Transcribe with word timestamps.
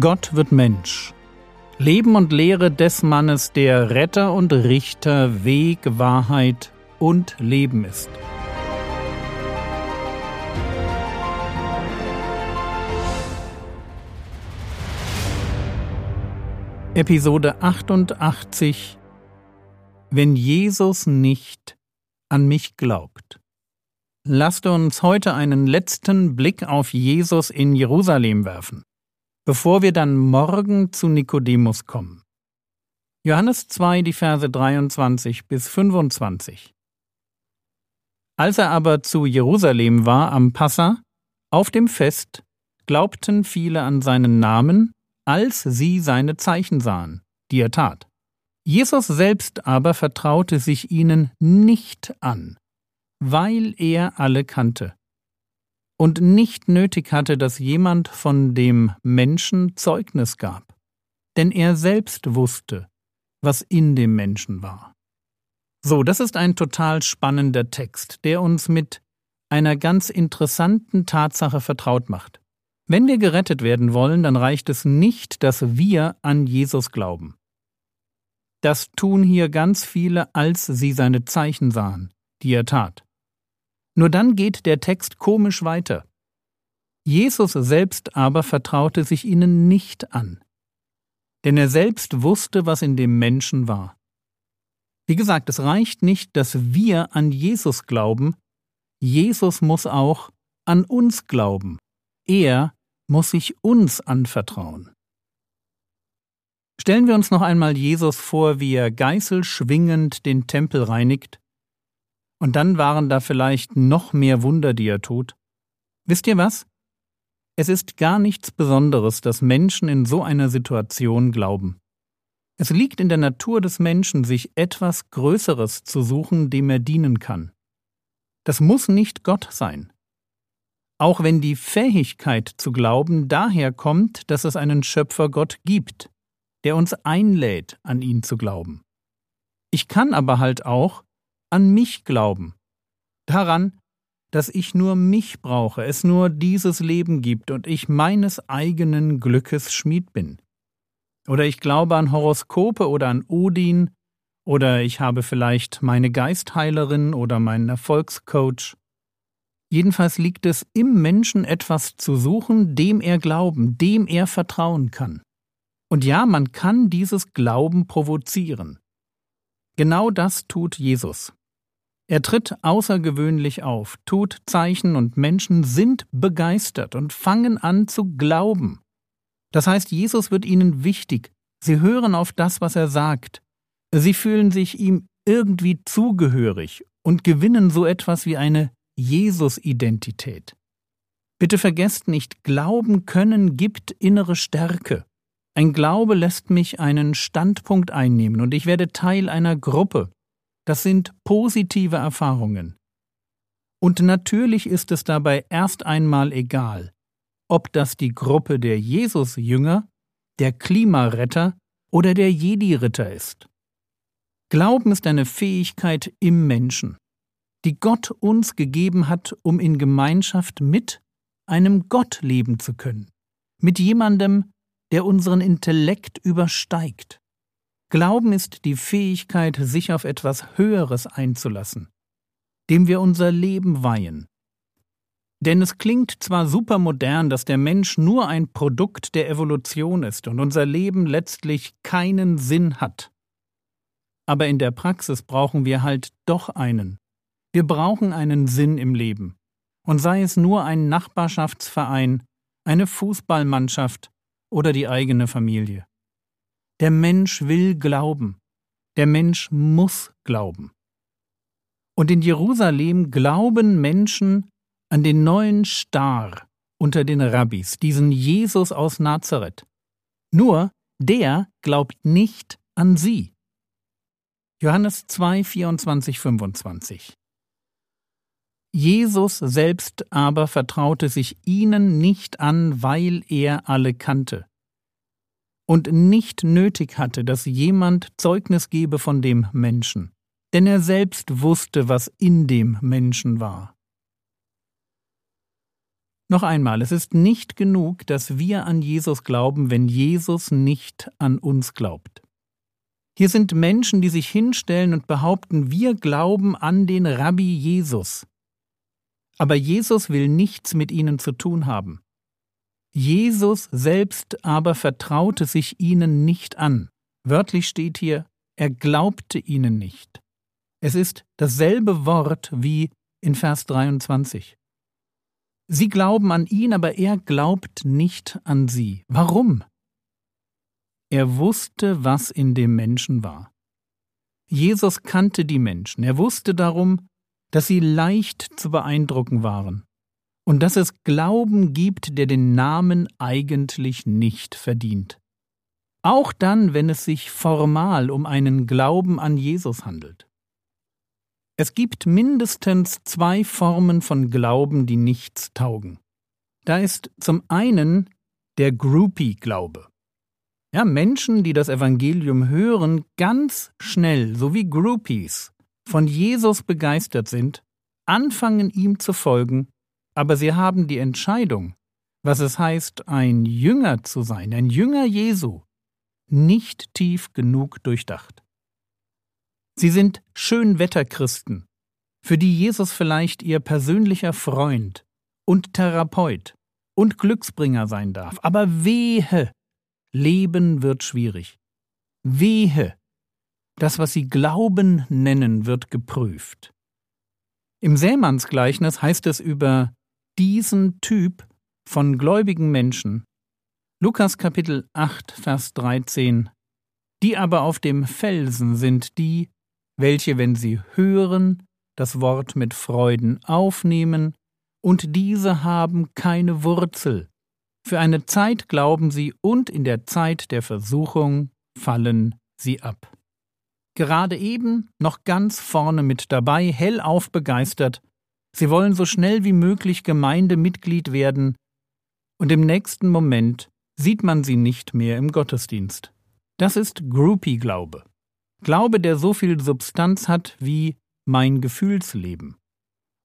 Gott 0.00 0.34
wird 0.34 0.52
Mensch. 0.52 1.12
Leben 1.76 2.16
und 2.16 2.32
Lehre 2.32 2.70
des 2.70 3.02
Mannes, 3.02 3.52
der 3.52 3.90
Retter 3.90 4.32
und 4.32 4.50
Richter, 4.50 5.44
Weg, 5.44 5.80
Wahrheit 5.84 6.72
und 6.98 7.36
Leben 7.38 7.84
ist. 7.84 8.08
Episode 16.94 17.60
88 17.60 18.98
Wenn 20.10 20.36
Jesus 20.36 21.06
nicht 21.06 21.76
an 22.30 22.46
mich 22.46 22.78
glaubt. 22.78 23.40
Lasst 24.26 24.64
uns 24.64 25.02
heute 25.02 25.34
einen 25.34 25.66
letzten 25.66 26.34
Blick 26.34 26.62
auf 26.62 26.94
Jesus 26.94 27.50
in 27.50 27.74
Jerusalem 27.74 28.46
werfen 28.46 28.84
bevor 29.44 29.82
wir 29.82 29.92
dann 29.92 30.16
morgen 30.16 30.92
zu 30.92 31.08
Nikodemus 31.08 31.86
kommen. 31.86 32.22
Johannes 33.24 33.68
2, 33.68 34.02
die 34.02 34.12
Verse 34.12 34.48
23 34.48 35.46
bis 35.46 35.68
25. 35.68 36.74
Als 38.36 38.58
er 38.58 38.70
aber 38.70 39.02
zu 39.02 39.26
Jerusalem 39.26 40.06
war 40.06 40.32
am 40.32 40.52
Passa, 40.52 41.02
auf 41.52 41.70
dem 41.70 41.86
Fest, 41.86 42.42
glaubten 42.86 43.44
viele 43.44 43.82
an 43.82 44.02
seinen 44.02 44.40
Namen, 44.40 44.92
als 45.24 45.62
sie 45.62 46.00
seine 46.00 46.36
Zeichen 46.36 46.80
sahen, 46.80 47.22
die 47.50 47.60
er 47.60 47.70
tat. 47.70 48.08
Jesus 48.64 49.06
selbst 49.06 49.66
aber 49.66 49.94
vertraute 49.94 50.58
sich 50.58 50.90
ihnen 50.90 51.30
nicht 51.38 52.14
an, 52.20 52.56
weil 53.20 53.74
er 53.76 54.18
alle 54.18 54.44
kannte 54.44 54.94
und 56.02 56.20
nicht 56.20 56.66
nötig 56.66 57.12
hatte, 57.12 57.38
dass 57.38 57.60
jemand 57.60 58.08
von 58.08 58.56
dem 58.56 58.90
Menschen 59.04 59.76
Zeugnis 59.76 60.36
gab, 60.36 60.74
denn 61.36 61.52
er 61.52 61.76
selbst 61.76 62.34
wusste, 62.34 62.88
was 63.40 63.62
in 63.62 63.94
dem 63.94 64.16
Menschen 64.16 64.62
war. 64.62 64.96
So, 65.80 66.02
das 66.02 66.18
ist 66.18 66.36
ein 66.36 66.56
total 66.56 67.04
spannender 67.04 67.70
Text, 67.70 68.24
der 68.24 68.42
uns 68.42 68.68
mit 68.68 69.00
einer 69.48 69.76
ganz 69.76 70.10
interessanten 70.10 71.06
Tatsache 71.06 71.60
vertraut 71.60 72.08
macht. 72.08 72.40
Wenn 72.88 73.06
wir 73.06 73.18
gerettet 73.18 73.62
werden 73.62 73.92
wollen, 73.92 74.24
dann 74.24 74.34
reicht 74.34 74.70
es 74.70 74.84
nicht, 74.84 75.44
dass 75.44 75.76
wir 75.76 76.16
an 76.20 76.48
Jesus 76.48 76.90
glauben. 76.90 77.36
Das 78.60 78.90
tun 78.96 79.22
hier 79.22 79.48
ganz 79.50 79.84
viele, 79.84 80.34
als 80.34 80.66
sie 80.66 80.94
seine 80.94 81.26
Zeichen 81.26 81.70
sahen, 81.70 82.12
die 82.42 82.54
er 82.54 82.64
tat. 82.64 83.04
Nur 83.94 84.08
dann 84.08 84.36
geht 84.36 84.66
der 84.66 84.80
Text 84.80 85.18
komisch 85.18 85.62
weiter. 85.62 86.06
Jesus 87.04 87.52
selbst 87.52 88.16
aber 88.16 88.42
vertraute 88.42 89.04
sich 89.04 89.24
ihnen 89.24 89.68
nicht 89.68 90.14
an, 90.14 90.42
denn 91.44 91.56
er 91.56 91.68
selbst 91.68 92.22
wusste, 92.22 92.64
was 92.64 92.82
in 92.82 92.96
dem 92.96 93.18
Menschen 93.18 93.66
war. 93.66 93.96
Wie 95.08 95.16
gesagt, 95.16 95.48
es 95.48 95.60
reicht 95.60 96.02
nicht, 96.02 96.36
dass 96.36 96.72
wir 96.72 97.14
an 97.16 97.32
Jesus 97.32 97.86
glauben, 97.86 98.36
Jesus 99.00 99.60
muss 99.62 99.86
auch 99.86 100.30
an 100.64 100.84
uns 100.84 101.26
glauben. 101.26 101.78
Er 102.24 102.72
muss 103.10 103.32
sich 103.32 103.56
uns 103.64 104.00
anvertrauen. 104.00 104.92
Stellen 106.80 107.08
wir 107.08 107.16
uns 107.16 107.32
noch 107.32 107.42
einmal 107.42 107.76
Jesus 107.76 108.16
vor, 108.16 108.60
wie 108.60 108.74
er 108.74 108.92
geißelschwingend 108.92 110.24
den 110.24 110.46
Tempel 110.46 110.84
reinigt 110.84 111.41
und 112.42 112.56
dann 112.56 112.76
waren 112.76 113.08
da 113.08 113.20
vielleicht 113.20 113.76
noch 113.76 114.12
mehr 114.12 114.42
Wunder, 114.42 114.74
die 114.74 114.88
er 114.88 115.00
tut. 115.00 115.36
Wisst 116.08 116.26
ihr 116.26 116.36
was? 116.36 116.66
Es 117.54 117.68
ist 117.68 117.96
gar 117.96 118.18
nichts 118.18 118.50
Besonderes, 118.50 119.20
dass 119.20 119.42
Menschen 119.42 119.88
in 119.88 120.04
so 120.06 120.24
einer 120.24 120.48
Situation 120.48 121.30
glauben. 121.30 121.78
Es 122.58 122.70
liegt 122.70 123.00
in 123.00 123.08
der 123.08 123.18
Natur 123.18 123.60
des 123.60 123.78
Menschen, 123.78 124.24
sich 124.24 124.50
etwas 124.56 125.08
Größeres 125.10 125.84
zu 125.84 126.02
suchen, 126.02 126.50
dem 126.50 126.68
er 126.68 126.80
dienen 126.80 127.20
kann. 127.20 127.52
Das 128.42 128.60
muss 128.60 128.88
nicht 128.88 129.22
Gott 129.22 129.46
sein. 129.52 129.92
Auch 130.98 131.22
wenn 131.22 131.40
die 131.40 131.54
Fähigkeit 131.54 132.48
zu 132.56 132.72
glauben 132.72 133.28
daher 133.28 133.70
kommt, 133.72 134.28
dass 134.32 134.42
es 134.42 134.56
einen 134.56 134.82
Schöpfer 134.82 135.28
Gott 135.28 135.60
gibt, 135.64 136.10
der 136.64 136.74
uns 136.74 136.92
einlädt, 136.92 137.78
an 137.84 138.02
ihn 138.02 138.24
zu 138.24 138.36
glauben. 138.36 138.82
Ich 139.70 139.86
kann 139.86 140.12
aber 140.12 140.40
halt 140.40 140.66
auch 140.66 141.04
an 141.52 141.74
mich 141.74 142.04
glauben, 142.04 142.54
daran, 143.26 143.78
dass 144.32 144.48
ich 144.48 144.74
nur 144.74 144.96
mich 144.96 145.42
brauche, 145.42 145.84
es 145.84 146.04
nur 146.04 146.30
dieses 146.30 146.80
Leben 146.80 147.20
gibt 147.20 147.50
und 147.50 147.66
ich 147.66 147.88
meines 147.88 148.48
eigenen 148.48 149.20
Glückes 149.20 149.72
Schmied 149.72 150.12
bin. 150.12 150.38
Oder 151.28 151.44
ich 151.44 151.60
glaube 151.60 151.96
an 151.96 152.10
Horoskope 152.10 152.88
oder 152.88 153.08
an 153.08 153.24
Odin, 153.28 153.90
oder 154.44 154.82
ich 154.82 154.98
habe 154.98 155.22
vielleicht 155.22 155.82
meine 155.82 156.10
Geistheilerin 156.10 157.14
oder 157.14 157.38
meinen 157.38 157.68
Erfolgscoach. 157.68 158.76
Jedenfalls 159.70 160.18
liegt 160.18 160.46
es 160.46 160.66
im 160.74 161.00
Menschen 161.00 161.44
etwas 161.44 161.96
zu 161.96 162.16
suchen, 162.16 162.74
dem 162.74 163.00
er 163.00 163.18
glauben, 163.18 163.78
dem 163.78 164.06
er 164.06 164.26
vertrauen 164.26 164.90
kann. 164.90 165.22
Und 165.88 166.04
ja, 166.04 166.26
man 166.26 166.52
kann 166.52 166.90
dieses 166.90 167.32
Glauben 167.32 167.86
provozieren. 167.86 168.78
Genau 169.76 170.10
das 170.10 170.46
tut 170.48 170.78
Jesus. 170.78 171.32
Er 172.12 172.20
tritt 172.20 172.54
außergewöhnlich 172.60 173.62
auf, 173.62 173.96
tut 174.04 174.42
Zeichen 174.44 174.96
und 174.96 175.16
Menschen 175.16 175.64
sind 175.64 176.04
begeistert 176.12 176.94
und 176.94 177.10
fangen 177.10 177.56
an 177.56 177.88
zu 177.88 178.04
glauben. 178.04 178.80
Das 179.50 179.66
heißt, 179.66 179.90
Jesus 179.90 180.30
wird 180.30 180.44
ihnen 180.44 180.84
wichtig, 180.84 181.32
sie 181.64 181.80
hören 181.80 182.14
auf 182.14 182.34
das, 182.34 182.60
was 182.60 182.76
er 182.76 182.88
sagt, 182.88 183.40
sie 183.94 184.12
fühlen 184.12 184.50
sich 184.50 184.78
ihm 184.78 185.06
irgendwie 185.26 185.80
zugehörig 185.86 186.84
und 187.02 187.24
gewinnen 187.24 187.70
so 187.70 187.86
etwas 187.86 188.26
wie 188.26 188.36
eine 188.36 188.72
Jesus-Identität. 188.94 190.54
Bitte 191.38 191.56
vergesst 191.56 192.08
nicht, 192.08 192.44
Glauben 192.44 193.06
können 193.06 193.56
gibt 193.56 193.90
innere 193.90 194.36
Stärke. 194.36 195.06
Ein 195.54 195.72
Glaube 195.72 196.14
lässt 196.14 196.50
mich 196.50 196.78
einen 196.78 197.14
Standpunkt 197.14 197.90
einnehmen 197.90 198.42
und 198.42 198.52
ich 198.52 198.66
werde 198.66 198.88
Teil 198.88 199.30
einer 199.30 199.56
Gruppe, 199.56 200.10
das 200.66 200.82
sind 200.82 201.12
positive 201.24 201.96
Erfahrungen. 201.96 202.76
Und 203.82 204.00
natürlich 204.00 204.66
ist 204.66 204.92
es 204.92 205.04
dabei 205.04 205.44
erst 205.48 205.84
einmal 205.84 206.32
egal, 206.32 206.92
ob 207.48 207.72
das 207.72 207.96
die 207.96 208.14
Gruppe 208.14 208.60
der 208.60 208.78
Jesus-Jünger, 208.78 209.88
der 210.38 210.52
Klimaretter 210.52 211.58
oder 211.92 212.14
der 212.14 212.32
Jedi-Ritter 212.32 213.12
ist. 213.12 213.48
Glauben 214.50 214.92
ist 214.92 215.06
eine 215.06 215.24
Fähigkeit 215.24 216.14
im 216.20 216.46
Menschen, 216.46 216.96
die 217.64 217.78
Gott 217.78 218.10
uns 218.10 218.54
gegeben 218.54 219.08
hat, 219.08 219.34
um 219.42 219.60
in 219.60 219.78
Gemeinschaft 219.78 220.60
mit 220.60 221.02
einem 221.46 221.88
Gott 221.88 222.20
leben 222.22 222.58
zu 222.58 222.74
können, 222.74 223.10
mit 223.60 223.78
jemandem, 223.78 224.52
der 224.92 225.04
unseren 225.04 225.40
Intellekt 225.40 226.18
übersteigt. 226.22 227.21
Glauben 227.92 228.32
ist 228.32 228.64
die 228.64 228.74
Fähigkeit, 228.74 229.54
sich 229.60 229.92
auf 229.92 230.04
etwas 230.04 230.56
Höheres 230.56 231.06
einzulassen, 231.06 231.92
dem 232.70 232.86
wir 232.86 233.02
unser 233.02 233.30
Leben 233.30 233.82
weihen. 233.82 234.28
Denn 235.40 235.60
es 235.60 235.76
klingt 235.76 236.22
zwar 236.22 236.46
supermodern, 236.46 237.28
dass 237.28 237.44
der 237.44 237.58
Mensch 237.58 237.98
nur 237.98 238.28
ein 238.28 238.50
Produkt 238.50 239.14
der 239.14 239.28
Evolution 239.28 240.04
ist 240.04 240.26
und 240.26 240.40
unser 240.40 240.64
Leben 240.64 241.04
letztlich 241.04 241.74
keinen 241.82 242.38
Sinn 242.38 242.76
hat. 242.76 243.12
Aber 244.24 244.46
in 244.46 244.58
der 244.58 244.70
Praxis 244.70 245.22
brauchen 245.22 245.66
wir 245.66 245.82
halt 245.82 246.14
doch 246.24 246.48
einen. 246.48 246.96
Wir 247.52 247.66
brauchen 247.66 248.14
einen 248.14 248.46
Sinn 248.46 248.78
im 248.78 248.94
Leben. 248.94 249.36
Und 249.86 249.98
sei 249.98 250.22
es 250.22 250.38
nur 250.38 250.64
ein 250.64 250.88
Nachbarschaftsverein, 250.88 252.22
eine 252.64 252.86
Fußballmannschaft 252.86 254.10
oder 254.50 254.72
die 254.72 254.88
eigene 254.88 255.26
Familie. 255.26 255.84
Der 256.82 256.90
Mensch 256.90 257.42
will 257.42 257.76
glauben. 257.76 258.40
Der 258.96 259.06
Mensch 259.06 259.52
muss 259.52 260.12
glauben. 260.24 260.72
Und 261.96 262.10
in 262.10 262.22
Jerusalem 262.22 263.12
glauben 263.12 263.80
Menschen 263.80 264.50
an 264.90 265.04
den 265.04 265.22
neuen 265.22 265.64
Star 265.64 266.48
unter 266.80 267.04
den 267.04 267.20
Rabbis, 267.20 267.78
diesen 267.78 268.10
Jesus 268.10 268.72
aus 268.72 268.98
Nazareth. 268.98 269.64
Nur 270.34 270.72
der 271.00 271.48
glaubt 271.62 272.04
nicht 272.04 272.58
an 272.74 272.96
sie. 272.96 273.32
Johannes 274.60 275.06
2, 275.06 275.44
24, 275.44 276.18
25. 276.18 277.14
Jesus 278.74 279.38
selbst 279.38 280.12
aber 280.12 280.48
vertraute 280.48 281.08
sich 281.08 281.36
ihnen 281.46 281.98
nicht 281.98 282.40
an, 282.40 282.82
weil 282.82 283.22
er 283.28 283.68
alle 283.68 283.94
kannte 283.94 284.48
und 285.72 285.90
nicht 285.90 286.44
nötig 286.44 286.98
hatte, 286.98 287.24
dass 287.24 287.46
jemand 287.46 288.08
Zeugnis 288.18 288.68
gebe 288.68 288.98
von 288.98 289.22
dem 289.22 289.46
Menschen, 289.54 290.12
denn 290.52 290.66
er 290.66 290.80
selbst 290.80 291.40
wusste, 291.40 291.88
was 291.88 292.12
in 292.18 292.46
dem 292.46 292.76
Menschen 292.82 293.40
war. 293.40 293.74
Noch 296.28 296.42
einmal, 296.42 296.82
es 296.82 296.92
ist 296.92 297.14
nicht 297.14 297.56
genug, 297.56 298.06
dass 298.06 298.36
wir 298.36 298.66
an 298.66 298.82
Jesus 298.82 299.24
glauben, 299.24 299.70
wenn 299.70 299.88
Jesus 299.88 300.50
nicht 300.50 301.10
an 301.18 301.38
uns 301.38 301.72
glaubt. 301.72 302.20
Hier 303.16 303.30
sind 303.30 303.54
Menschen, 303.54 304.02
die 304.02 304.10
sich 304.10 304.28
hinstellen 304.28 304.92
und 304.92 305.06
behaupten, 305.06 305.70
wir 305.70 305.94
glauben 305.94 306.54
an 306.54 306.86
den 306.86 307.06
Rabbi 307.06 307.50
Jesus. 307.50 308.26
Aber 309.38 309.54
Jesus 309.54 310.10
will 310.10 310.28
nichts 310.28 310.74
mit 310.74 310.92
ihnen 310.92 311.18
zu 311.18 311.32
tun 311.32 311.64
haben. 311.64 312.01
Jesus 312.94 313.68
selbst 313.72 314.44
aber 314.44 314.74
vertraute 314.74 315.46
sich 315.46 315.80
ihnen 315.80 316.24
nicht 316.24 316.58
an. 316.58 316.90
Wörtlich 317.24 317.66
steht 317.66 317.98
hier, 317.98 318.26
er 318.56 318.68
glaubte 318.68 319.38
ihnen 319.38 319.78
nicht. 319.78 320.20
Es 320.82 320.94
ist 320.94 321.24
dasselbe 321.38 322.04
Wort 322.04 322.50
wie 322.54 322.90
in 323.22 323.34
Vers 323.34 323.64
23. 323.66 324.56
Sie 325.68 325.88
glauben 325.88 326.32
an 326.32 326.46
ihn, 326.46 326.74
aber 326.74 326.98
er 326.98 327.16
glaubt 327.16 327.84
nicht 327.84 328.38
an 328.44 328.68
sie. 328.68 329.04
Warum? 329.08 329.64
Er 331.10 331.36
wusste, 331.36 332.04
was 332.04 332.30
in 332.30 332.54
dem 332.54 332.74
Menschen 332.74 333.22
war. 333.22 333.52
Jesus 334.50 335.02
kannte 335.02 335.46
die 335.46 335.58
Menschen. 335.58 336.04
Er 336.04 336.18
wusste 336.18 336.54
darum, 336.54 337.08
dass 337.52 337.68
sie 337.68 337.80
leicht 337.80 338.58
zu 338.58 338.70
beeindrucken 338.70 339.42
waren 339.42 339.84
und 340.44 340.60
dass 340.60 340.76
es 340.76 341.02
Glauben 341.04 341.72
gibt, 341.72 342.18
der 342.18 342.26
den 342.26 342.54
Namen 342.54 343.08
eigentlich 343.18 344.06
nicht 344.06 344.54
verdient. 344.54 345.18
Auch 346.02 346.32
dann, 346.32 346.74
wenn 346.74 346.90
es 346.90 347.04
sich 347.04 347.30
formal 347.30 348.10
um 348.10 348.26
einen 348.26 348.66
Glauben 348.66 349.20
an 349.20 349.36
Jesus 349.36 349.84
handelt. 349.84 350.26
Es 351.56 351.74
gibt 351.74 352.06
mindestens 352.06 352.98
zwei 353.04 353.44
Formen 353.44 354.02
von 354.02 354.30
Glauben, 354.30 354.86
die 354.86 354.96
nichts 354.96 355.52
taugen. 355.54 356.00
Da 356.64 356.78
ist 356.78 357.10
zum 357.20 357.42
einen 357.48 358.10
der 358.58 358.72
Groupie-Glaube. 358.72 359.88
Ja, 360.74 360.84
Menschen, 360.84 361.44
die 361.44 361.52
das 361.52 361.68
Evangelium 361.68 362.48
hören, 362.48 363.04
ganz 363.16 363.72
schnell, 363.80 364.34
so 364.36 364.54
wie 364.54 364.68
Groupies, 364.68 365.52
von 365.86 366.06
Jesus 366.06 366.62
begeistert 366.62 367.28
sind, 367.28 367.62
anfangen 368.06 368.70
ihm 368.70 368.98
zu 368.98 369.12
folgen, 369.12 369.68
aber 370.14 370.36
sie 370.36 370.52
haben 370.52 370.86
die 370.86 370.98
Entscheidung, 370.98 371.74
was 372.24 372.40
es 372.40 372.58
heißt, 372.58 373.08
ein 373.08 373.44
Jünger 373.44 374.04
zu 374.04 374.22
sein, 374.22 374.54
ein 374.54 374.70
Jünger 374.70 375.04
Jesu, 375.04 375.62
nicht 376.30 376.94
tief 376.94 377.32
genug 377.32 377.82
durchdacht. 377.82 378.42
Sie 379.78 379.90
sind 379.90 380.22
Schönwetterchristen, 380.34 381.66
für 382.24 382.38
die 382.38 382.56
Jesus 382.56 382.92
vielleicht 382.92 383.42
ihr 383.42 383.60
persönlicher 383.60 384.32
Freund 384.32 385.04
und 385.46 385.74
Therapeut 385.74 386.54
und 386.94 387.18
Glücksbringer 387.18 387.86
sein 387.86 388.12
darf. 388.12 388.38
Aber 388.42 388.84
wehe, 388.84 389.52
Leben 390.14 390.82
wird 390.82 391.02
schwierig. 391.02 391.58
Wehe, 392.22 392.96
das, 393.76 393.98
was 393.98 394.12
sie 394.12 394.28
Glauben 394.28 395.06
nennen, 395.08 395.66
wird 395.66 395.90
geprüft. 395.90 396.72
Im 397.80 397.96
Sämannsgleichnis 397.96 399.02
heißt 399.02 399.26
es 399.26 399.40
über 399.40 399.92
diesen 400.38 401.00
Typ 401.00 401.46
von 401.88 402.18
gläubigen 402.18 402.70
Menschen, 402.70 403.24
Lukas 404.02 404.38
Kapitel 404.38 404.88
8, 404.94 405.32
Vers 405.32 405.74
13, 405.74 406.50
die 407.22 407.36
aber 407.36 407.62
auf 407.62 407.78
dem 407.78 408.04
Felsen 408.04 408.76
sind 408.76 409.18
die, 409.18 409.50
welche, 409.98 410.38
wenn 410.38 410.54
sie 410.54 410.80
hören, 410.94 411.62
das 411.96 412.20
Wort 412.20 412.56
mit 412.56 412.74
Freuden 412.74 413.42
aufnehmen, 413.44 414.34
und 414.84 415.14
diese 415.14 415.62
haben 415.62 416.12
keine 416.14 416.64
Wurzel, 416.64 417.28
für 417.86 417.98
eine 417.98 418.26
Zeit 418.26 418.68
glauben 418.68 419.10
sie 419.10 419.34
und 419.40 419.68
in 419.68 419.84
der 419.84 420.04
Zeit 420.04 420.50
der 420.50 420.62
Versuchung 420.62 421.50
fallen 421.78 422.36
sie 422.60 422.82
ab. 422.82 423.12
Gerade 423.94 424.36
eben 424.36 424.88
noch 424.98 425.24
ganz 425.24 425.60
vorne 425.60 426.02
mit 426.02 426.32
dabei, 426.32 426.72
hellauf 426.72 427.30
begeistert, 427.30 428.00
sie 428.56 428.70
wollen 428.70 428.94
so 428.94 429.06
schnell 429.06 429.44
wie 429.44 429.52
möglich 429.52 430.04
Gemeindemitglied 430.04 431.12
werden, 431.12 431.56
und 432.38 432.50
im 432.50 432.62
nächsten 432.62 433.08
Moment 433.08 433.68
sieht 433.96 434.22
man 434.24 434.42
sie 434.42 434.56
nicht 434.56 434.94
mehr 434.94 435.16
im 435.16 435.30
Gottesdienst. 435.30 436.12
Das 436.58 436.76
ist 436.76 437.08
Groupie-Glaube. 437.08 438.04
Glaube, 438.64 439.00
der 439.00 439.16
so 439.16 439.32
viel 439.32 439.60
Substanz 439.60 440.28
hat 440.28 440.56
wie 440.58 440.96
mein 441.24 441.60
Gefühlsleben. 441.60 442.56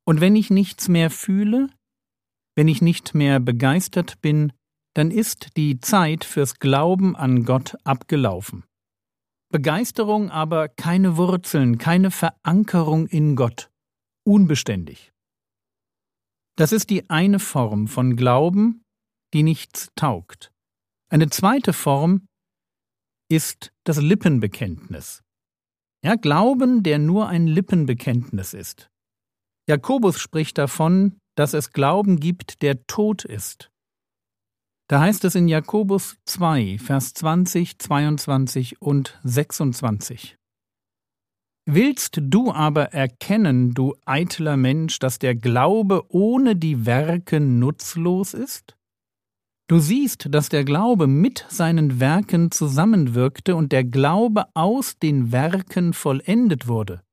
Und 0.05 0.21
wenn 0.21 0.35
ich 0.35 0.49
nichts 0.49 0.87
mehr 0.87 1.09
fühle, 1.09 1.69
wenn 2.55 2.67
ich 2.67 2.81
nicht 2.81 3.13
mehr 3.13 3.39
begeistert 3.39 4.21
bin, 4.21 4.53
dann 4.95 5.11
ist 5.11 5.57
die 5.57 5.79
Zeit 5.79 6.23
fürs 6.23 6.59
Glauben 6.59 7.15
an 7.15 7.43
Gott 7.43 7.75
abgelaufen. 7.83 8.63
Begeisterung 9.49 10.29
aber 10.29 10.67
keine 10.67 11.17
Wurzeln, 11.17 11.77
keine 11.77 12.11
Verankerung 12.11 13.07
in 13.07 13.35
Gott, 13.35 13.69
unbeständig. 14.25 15.11
Das 16.57 16.71
ist 16.71 16.89
die 16.89 17.09
eine 17.09 17.39
Form 17.39 17.87
von 17.87 18.15
Glauben, 18.15 18.83
die 19.33 19.43
nichts 19.43 19.89
taugt. 19.95 20.51
Eine 21.09 21.29
zweite 21.29 21.71
Form 21.71 22.27
ist 23.29 23.71
das 23.83 24.01
Lippenbekenntnis. 24.01 25.21
Ja, 26.03 26.15
Glauben, 26.15 26.83
der 26.83 26.99
nur 26.99 27.27
ein 27.27 27.47
Lippenbekenntnis 27.47 28.53
ist. 28.53 28.89
Jakobus 29.69 30.19
spricht 30.19 30.57
davon, 30.57 31.19
dass 31.35 31.53
es 31.53 31.73
Glauben 31.73 32.19
gibt, 32.19 32.61
der 32.61 32.85
tot 32.87 33.23
ist. 33.23 33.69
Da 34.89 35.01
heißt 35.01 35.25
es 35.25 35.35
in 35.35 35.47
Jakobus 35.47 36.17
2, 36.25 36.79
Vers 36.79 37.13
20, 37.13 37.77
22 37.77 38.81
und 38.81 39.19
26. 39.23 40.37
Willst 41.69 42.19
du 42.21 42.49
aber 42.53 42.93
erkennen, 42.93 43.73
du 43.73 43.93
eitler 44.05 44.55
Mensch, 44.55 44.99
dass 44.99 45.19
der 45.19 45.35
Glaube 45.35 46.05
ohne 46.07 46.55
die 46.55 46.85
Werke 46.85 47.41
nutzlos 47.41 48.33
ist? 48.33 48.77
Du 49.67 49.79
siehst, 49.79 50.33
dass 50.33 50.47
der 50.47 50.63
Glaube 50.63 51.07
mit 51.07 51.45
seinen 51.49 51.99
Werken 51.99 52.51
zusammenwirkte 52.51 53.57
und 53.57 53.73
der 53.73 53.83
Glaube 53.83 54.45
aus 54.53 54.97
den 54.97 55.33
Werken 55.33 55.91
vollendet 55.91 56.69
wurde. 56.69 57.03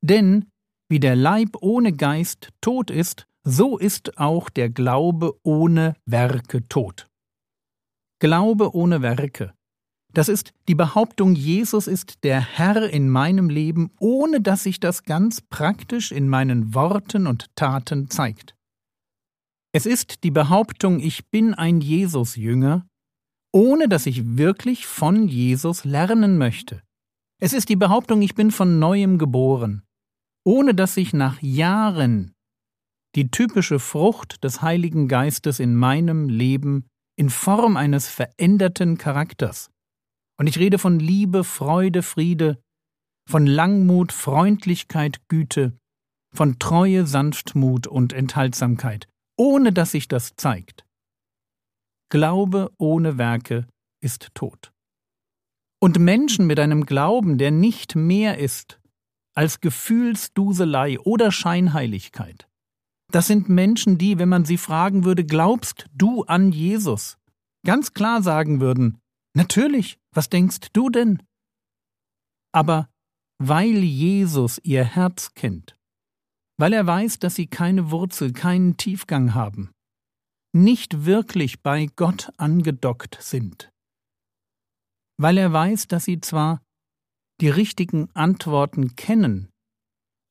Denn 0.00 0.46
wie 0.88 1.00
der 1.00 1.16
Leib 1.16 1.56
ohne 1.60 1.92
Geist 1.92 2.50
tot 2.60 2.88
ist, 2.88 3.26
so 3.42 3.78
ist 3.78 4.16
auch 4.16 4.48
der 4.48 4.70
Glaube 4.70 5.34
ohne 5.42 5.96
Werke 6.06 6.68
tot. 6.68 7.08
Glaube 8.20 8.76
ohne 8.76 9.02
Werke. 9.02 9.52
Das 10.14 10.28
ist 10.28 10.52
die 10.68 10.74
Behauptung, 10.74 11.34
Jesus 11.34 11.86
ist 11.86 12.22
der 12.22 12.40
Herr 12.40 12.90
in 12.90 13.08
meinem 13.08 13.48
Leben, 13.48 13.90
ohne 13.98 14.40
dass 14.42 14.64
sich 14.64 14.78
das 14.78 15.04
ganz 15.04 15.40
praktisch 15.40 16.12
in 16.12 16.28
meinen 16.28 16.74
Worten 16.74 17.26
und 17.26 17.46
Taten 17.56 18.10
zeigt. 18.10 18.54
Es 19.74 19.86
ist 19.86 20.22
die 20.22 20.30
Behauptung, 20.30 21.00
ich 21.00 21.30
bin 21.30 21.54
ein 21.54 21.80
Jesus-Jünger, 21.80 22.86
ohne 23.52 23.88
dass 23.88 24.04
ich 24.04 24.36
wirklich 24.36 24.86
von 24.86 25.28
Jesus 25.28 25.84
lernen 25.84 26.36
möchte. 26.36 26.82
Es 27.40 27.54
ist 27.54 27.70
die 27.70 27.76
Behauptung, 27.76 28.20
ich 28.20 28.34
bin 28.34 28.50
von 28.50 28.78
neuem 28.78 29.16
geboren, 29.16 29.82
ohne 30.44 30.74
dass 30.74 30.98
ich 30.98 31.14
nach 31.14 31.40
Jahren 31.40 32.34
die 33.14 33.30
typische 33.30 33.78
Frucht 33.78 34.44
des 34.44 34.60
Heiligen 34.60 35.08
Geistes 35.08 35.58
in 35.58 35.74
meinem 35.74 36.28
Leben 36.28 36.86
in 37.16 37.30
Form 37.30 37.76
eines 37.76 38.08
veränderten 38.08 38.98
Charakters. 38.98 39.70
Und 40.42 40.48
ich 40.48 40.58
rede 40.58 40.80
von 40.80 40.98
Liebe, 40.98 41.44
Freude, 41.44 42.02
Friede, 42.02 42.60
von 43.30 43.46
Langmut, 43.46 44.10
Freundlichkeit, 44.10 45.28
Güte, 45.28 45.78
von 46.34 46.58
Treue, 46.58 47.06
Sanftmut 47.06 47.86
und 47.86 48.12
Enthaltsamkeit, 48.12 49.06
ohne 49.38 49.72
dass 49.72 49.92
sich 49.92 50.08
das 50.08 50.34
zeigt. 50.34 50.84
Glaube 52.10 52.72
ohne 52.76 53.18
Werke 53.18 53.68
ist 54.02 54.34
tot. 54.34 54.72
Und 55.80 56.00
Menschen 56.00 56.48
mit 56.48 56.58
einem 56.58 56.86
Glauben, 56.86 57.38
der 57.38 57.52
nicht 57.52 57.94
mehr 57.94 58.38
ist 58.38 58.80
als 59.36 59.60
Gefühlsduselei 59.60 60.98
oder 60.98 61.30
Scheinheiligkeit, 61.30 62.48
das 63.12 63.28
sind 63.28 63.48
Menschen, 63.48 63.96
die, 63.96 64.18
wenn 64.18 64.28
man 64.28 64.44
sie 64.44 64.58
fragen 64.58 65.04
würde, 65.04 65.24
glaubst 65.24 65.86
du 65.94 66.24
an 66.24 66.50
Jesus? 66.50 67.16
Ganz 67.64 67.94
klar 67.94 68.24
sagen 68.24 68.60
würden, 68.60 68.98
natürlich, 69.34 69.98
was 70.14 70.28
denkst 70.28 70.72
du 70.72 70.90
denn? 70.90 71.22
Aber 72.52 72.88
weil 73.38 73.78
Jesus 73.78 74.60
ihr 74.62 74.84
Herz 74.84 75.34
kennt, 75.34 75.76
weil 76.58 76.72
er 76.72 76.86
weiß, 76.86 77.18
dass 77.18 77.34
sie 77.34 77.46
keine 77.46 77.90
Wurzel, 77.90 78.32
keinen 78.32 78.76
Tiefgang 78.76 79.34
haben, 79.34 79.72
nicht 80.54 81.06
wirklich 81.06 81.62
bei 81.62 81.86
Gott 81.96 82.32
angedockt 82.36 83.18
sind, 83.20 83.72
weil 85.18 85.38
er 85.38 85.52
weiß, 85.52 85.88
dass 85.88 86.04
sie 86.04 86.20
zwar 86.20 86.62
die 87.40 87.48
richtigen 87.48 88.10
Antworten 88.14 88.94
kennen, 88.96 89.50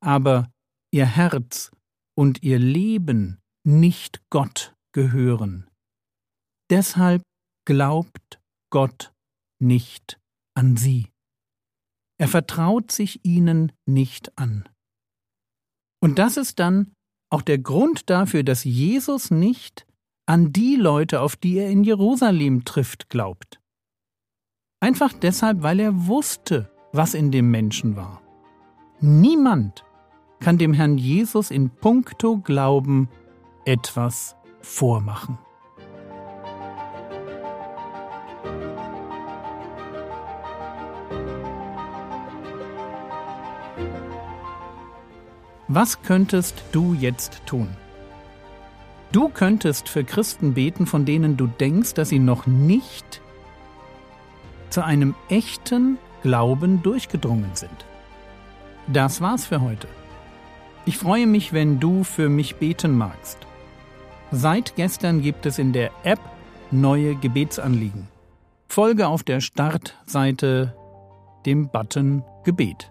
aber 0.01 0.51
ihr 0.93 1.05
Herz 1.05 1.71
und 2.15 2.43
ihr 2.43 2.59
Leben 2.59 3.39
nicht 3.65 4.21
Gott 4.29 4.73
gehören. 4.93 5.69
Deshalb 6.69 7.23
glaubt 7.65 8.40
Gott 8.71 9.13
nicht 9.59 10.19
an 10.55 10.75
sie. 10.75 11.11
Er 12.17 12.27
vertraut 12.27 12.91
sich 12.91 13.23
ihnen 13.23 13.71
nicht 13.85 14.37
an. 14.37 14.67
Und 16.01 16.17
das 16.17 16.37
ist 16.37 16.59
dann 16.59 16.93
auch 17.29 17.41
der 17.41 17.59
Grund 17.59 18.09
dafür, 18.09 18.43
dass 18.43 18.63
Jesus 18.63 19.31
nicht 19.31 19.85
an 20.25 20.51
die 20.51 20.75
Leute, 20.75 21.21
auf 21.21 21.35
die 21.35 21.57
er 21.57 21.69
in 21.69 21.83
Jerusalem 21.83 22.65
trifft, 22.65 23.09
glaubt. 23.09 23.59
Einfach 24.79 25.13
deshalb, 25.13 25.61
weil 25.61 25.79
er 25.79 26.07
wusste, 26.07 26.71
was 26.91 27.13
in 27.13 27.31
dem 27.31 27.51
Menschen 27.51 27.95
war. 27.95 28.21
Niemand 28.99 29.83
kann 30.39 30.57
dem 30.57 30.73
Herrn 30.73 30.97
Jesus 30.97 31.51
in 31.51 31.69
puncto 31.69 32.37
Glauben 32.37 33.09
etwas 33.65 34.35
vormachen. 34.61 35.37
Was 45.73 46.01
könntest 46.01 46.65
du 46.73 46.93
jetzt 46.93 47.43
tun? 47.45 47.69
Du 49.13 49.29
könntest 49.29 49.87
für 49.87 50.03
Christen 50.03 50.53
beten, 50.53 50.85
von 50.85 51.05
denen 51.05 51.37
du 51.37 51.47
denkst, 51.47 51.93
dass 51.93 52.09
sie 52.09 52.19
noch 52.19 52.45
nicht 52.45 53.21
zu 54.69 54.83
einem 54.83 55.15
echten 55.29 55.97
Glauben 56.23 56.83
durchgedrungen 56.83 57.51
sind. 57.53 57.85
Das 58.87 59.21
war's 59.21 59.45
für 59.45 59.61
heute. 59.61 59.87
Ich 60.85 60.97
freue 60.97 61.25
mich, 61.25 61.53
wenn 61.53 61.79
du 61.79 62.03
für 62.03 62.27
mich 62.27 62.57
beten 62.57 62.97
magst. 62.97 63.37
Seit 64.29 64.75
gestern 64.75 65.21
gibt 65.21 65.45
es 65.45 65.57
in 65.57 65.71
der 65.71 65.91
App 66.03 66.19
neue 66.71 67.15
Gebetsanliegen. 67.15 68.09
Folge 68.67 69.07
auf 69.07 69.23
der 69.23 69.39
Startseite 69.39 70.75
dem 71.45 71.69
Button 71.69 72.25
Gebet. 72.43 72.90